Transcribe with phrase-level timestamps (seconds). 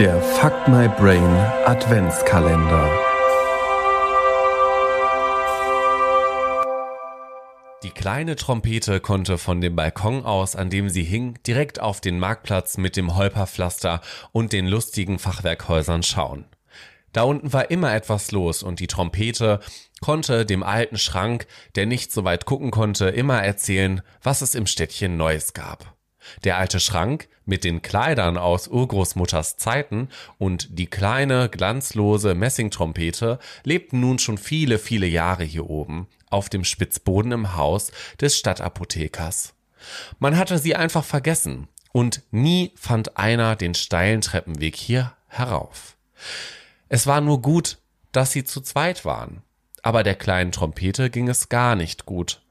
[0.00, 1.22] Der Fuck My Brain
[1.66, 2.90] Adventskalender.
[7.82, 12.18] Die kleine Trompete konnte von dem Balkon aus, an dem sie hing, direkt auf den
[12.18, 14.00] Marktplatz mit dem Holperpflaster
[14.32, 16.46] und den lustigen Fachwerkhäusern schauen.
[17.12, 19.60] Da unten war immer etwas los und die Trompete
[20.00, 24.64] konnte dem alten Schrank, der nicht so weit gucken konnte, immer erzählen, was es im
[24.64, 25.99] Städtchen Neues gab.
[26.44, 34.00] Der alte Schrank mit den Kleidern aus Urgroßmutters Zeiten und die kleine, glanzlose Messingtrompete lebten
[34.00, 39.54] nun schon viele, viele Jahre hier oben, auf dem Spitzboden im Haus des Stadtapothekers.
[40.18, 45.96] Man hatte sie einfach vergessen und nie fand einer den steilen Treppenweg hier herauf.
[46.88, 47.78] Es war nur gut,
[48.12, 49.42] dass sie zu zweit waren.
[49.82, 52.42] Aber der kleinen Trompete ging es gar nicht gut.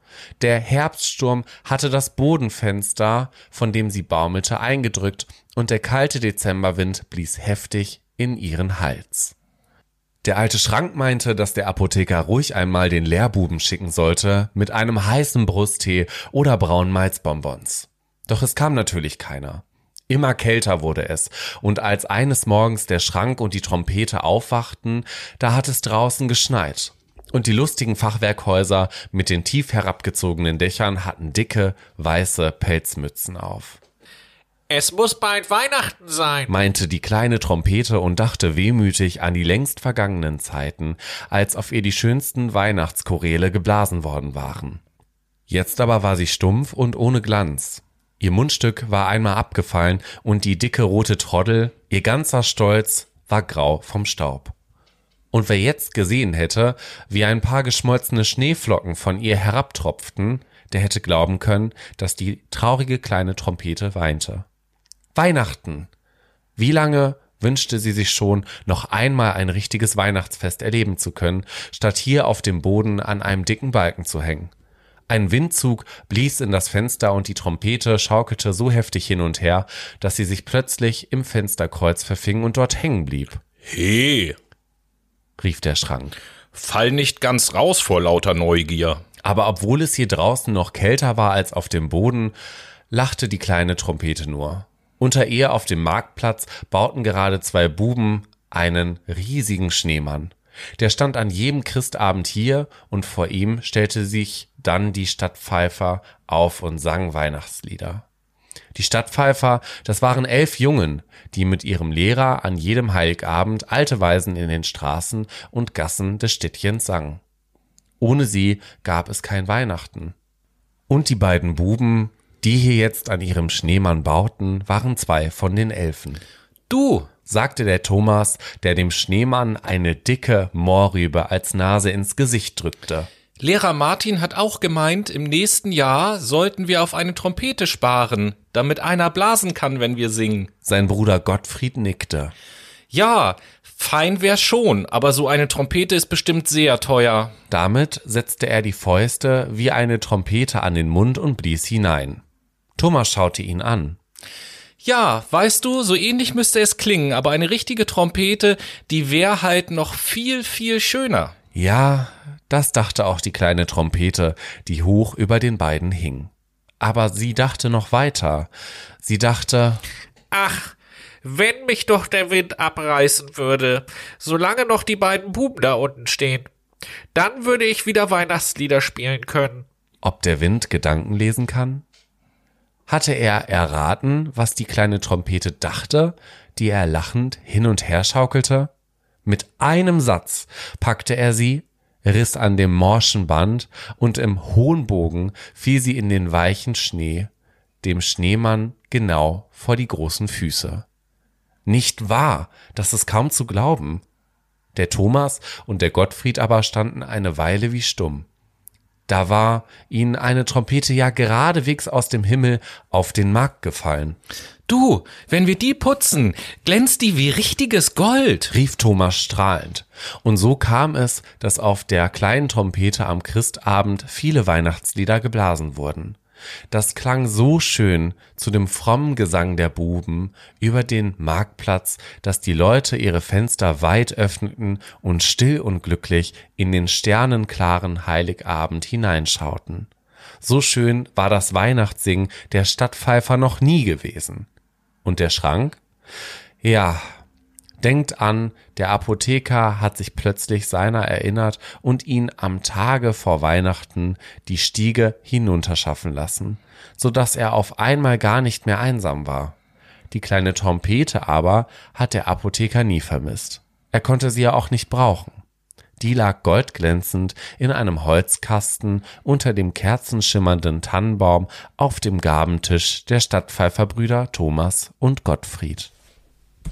[0.42, 7.38] Der Herbststurm hatte das Bodenfenster, von dem sie baumelte, eingedrückt, und der kalte Dezemberwind blies
[7.38, 9.36] heftig in ihren Hals.
[10.26, 15.06] Der alte Schrank meinte, dass der Apotheker ruhig einmal den Lehrbuben schicken sollte mit einem
[15.06, 17.88] heißen Brusttee oder braunen Malzbonbons.
[18.26, 19.64] Doch es kam natürlich keiner.
[20.08, 21.30] Immer kälter wurde es,
[21.62, 25.04] und als eines Morgens der Schrank und die Trompete aufwachten,
[25.38, 26.92] da hat es draußen geschneit.
[27.32, 33.80] Und die lustigen Fachwerkhäuser mit den tief herabgezogenen Dächern hatten dicke, weiße Pelzmützen auf.
[34.72, 39.80] Es muss bald Weihnachten sein, meinte die kleine Trompete und dachte wehmütig an die längst
[39.80, 40.96] vergangenen Zeiten,
[41.28, 44.78] als auf ihr die schönsten Weihnachtschoräle geblasen worden waren.
[45.44, 47.82] Jetzt aber war sie stumpf und ohne Glanz.
[48.20, 53.80] Ihr Mundstück war einmal abgefallen und die dicke rote Troddel, ihr ganzer Stolz, war grau
[53.80, 54.52] vom Staub.
[55.30, 56.76] Und wer jetzt gesehen hätte,
[57.08, 60.40] wie ein paar geschmolzene Schneeflocken von ihr herabtropften,
[60.72, 64.44] der hätte glauben können, dass die traurige kleine Trompete weinte.
[65.14, 65.88] Weihnachten.
[66.56, 71.96] Wie lange wünschte sie sich schon, noch einmal ein richtiges Weihnachtsfest erleben zu können, statt
[71.96, 74.50] hier auf dem Boden an einem dicken Balken zu hängen.
[75.08, 79.66] Ein Windzug blies in das Fenster und die Trompete schaukelte so heftig hin und her,
[79.98, 83.40] dass sie sich plötzlich im Fensterkreuz verfing und dort hängen blieb.
[83.56, 84.36] He,
[85.44, 86.16] rief der Schrank.
[86.52, 89.00] Fall nicht ganz raus vor lauter Neugier.
[89.22, 92.32] Aber obwohl es hier draußen noch kälter war als auf dem Boden,
[92.88, 94.66] lachte die kleine Trompete nur.
[94.98, 100.34] Unter ihr auf dem Marktplatz bauten gerade zwei Buben einen riesigen Schneemann.
[100.80, 106.62] Der stand an jedem Christabend hier und vor ihm stellte sich dann die Stadtpfeifer auf
[106.62, 108.04] und sang Weihnachtslieder.
[108.76, 111.02] Die Stadtpfeifer, das waren elf Jungen,
[111.34, 116.32] die mit ihrem Lehrer an jedem Heiligabend alte Weisen in den Straßen und Gassen des
[116.32, 117.20] Städtchens sangen.
[117.98, 120.14] Ohne sie gab es kein Weihnachten.
[120.88, 122.10] Und die beiden Buben,
[122.44, 126.18] die hier jetzt an ihrem Schneemann bauten, waren zwei von den Elfen.
[126.68, 133.06] Du, sagte der Thomas, der dem Schneemann eine dicke Mohrrübe als Nase ins Gesicht drückte.
[133.42, 138.80] Lehrer Martin hat auch gemeint, im nächsten Jahr sollten wir auf eine Trompete sparen, damit
[138.80, 140.50] einer blasen kann, wenn wir singen.
[140.60, 142.32] Sein Bruder Gottfried nickte.
[142.90, 147.32] Ja, fein wär's schon, aber so eine Trompete ist bestimmt sehr teuer.
[147.48, 152.22] Damit setzte er die Fäuste wie eine Trompete an den Mund und blies hinein.
[152.76, 153.96] Thomas schaute ihn an.
[154.76, 158.58] Ja, weißt du, so ähnlich müsste es klingen, aber eine richtige Trompete,
[158.90, 161.34] die wär halt noch viel, viel schöner.
[161.52, 162.08] Ja,
[162.48, 164.34] das dachte auch die kleine Trompete,
[164.68, 166.30] die hoch über den beiden hing.
[166.78, 168.48] Aber sie dachte noch weiter.
[169.00, 169.78] Sie dachte,
[170.30, 170.74] Ach,
[171.22, 173.84] wenn mich doch der Wind abreißen würde,
[174.18, 176.44] solange noch die beiden Buben da unten stehen.
[177.12, 179.66] Dann würde ich wieder Weihnachtslieder spielen können.
[180.00, 181.82] Ob der Wind Gedanken lesen kann?
[182.86, 186.16] Hatte er erraten, was die kleine Trompete dachte,
[186.58, 188.70] die er lachend hin und her schaukelte?
[189.24, 190.46] Mit einem Satz
[190.80, 191.62] packte er sie,
[192.04, 197.28] riss an dem morschen Band und im hohen Bogen fiel sie in den weichen Schnee,
[197.84, 200.86] dem Schneemann genau vor die großen Füße.
[201.64, 204.02] Nicht wahr, das ist kaum zu glauben.
[204.76, 208.24] Der Thomas und der Gottfried aber standen eine Weile wie stumm.
[209.10, 212.60] Da war ihnen eine Trompete ja geradewegs aus dem Himmel
[212.90, 214.14] auf den Markt gefallen.
[214.68, 219.84] Du, wenn wir die putzen, glänzt die wie richtiges Gold, rief Thomas strahlend.
[220.22, 226.16] Und so kam es, dass auf der kleinen Trompete am Christabend viele Weihnachtslieder geblasen wurden.
[226.70, 232.52] Das klang so schön zu dem frommen Gesang der Buben über den Marktplatz, dass die
[232.52, 239.86] Leute ihre Fenster weit öffneten und still und glücklich in den sternenklaren Heiligabend hineinschauten.
[240.40, 244.46] So schön war das Weihnachtssingen der Stadtpfeifer noch nie gewesen.
[245.02, 245.76] Und der Schrank?
[246.60, 247.00] Ja,
[247.82, 254.16] Denkt an, der Apotheker hat sich plötzlich seiner erinnert und ihn am Tage vor Weihnachten
[254.48, 256.58] die Stiege hinunterschaffen lassen,
[256.96, 259.54] so dass er auf einmal gar nicht mehr einsam war.
[260.12, 263.62] Die kleine Trompete aber hat der Apotheker nie vermisst.
[263.92, 265.32] Er konnte sie ja auch nicht brauchen.
[266.02, 274.32] Die lag goldglänzend in einem Holzkasten unter dem kerzenschimmernden Tannenbaum auf dem Gabentisch der Stadtpfeiferbrüder
[274.32, 275.92] Thomas und Gottfried.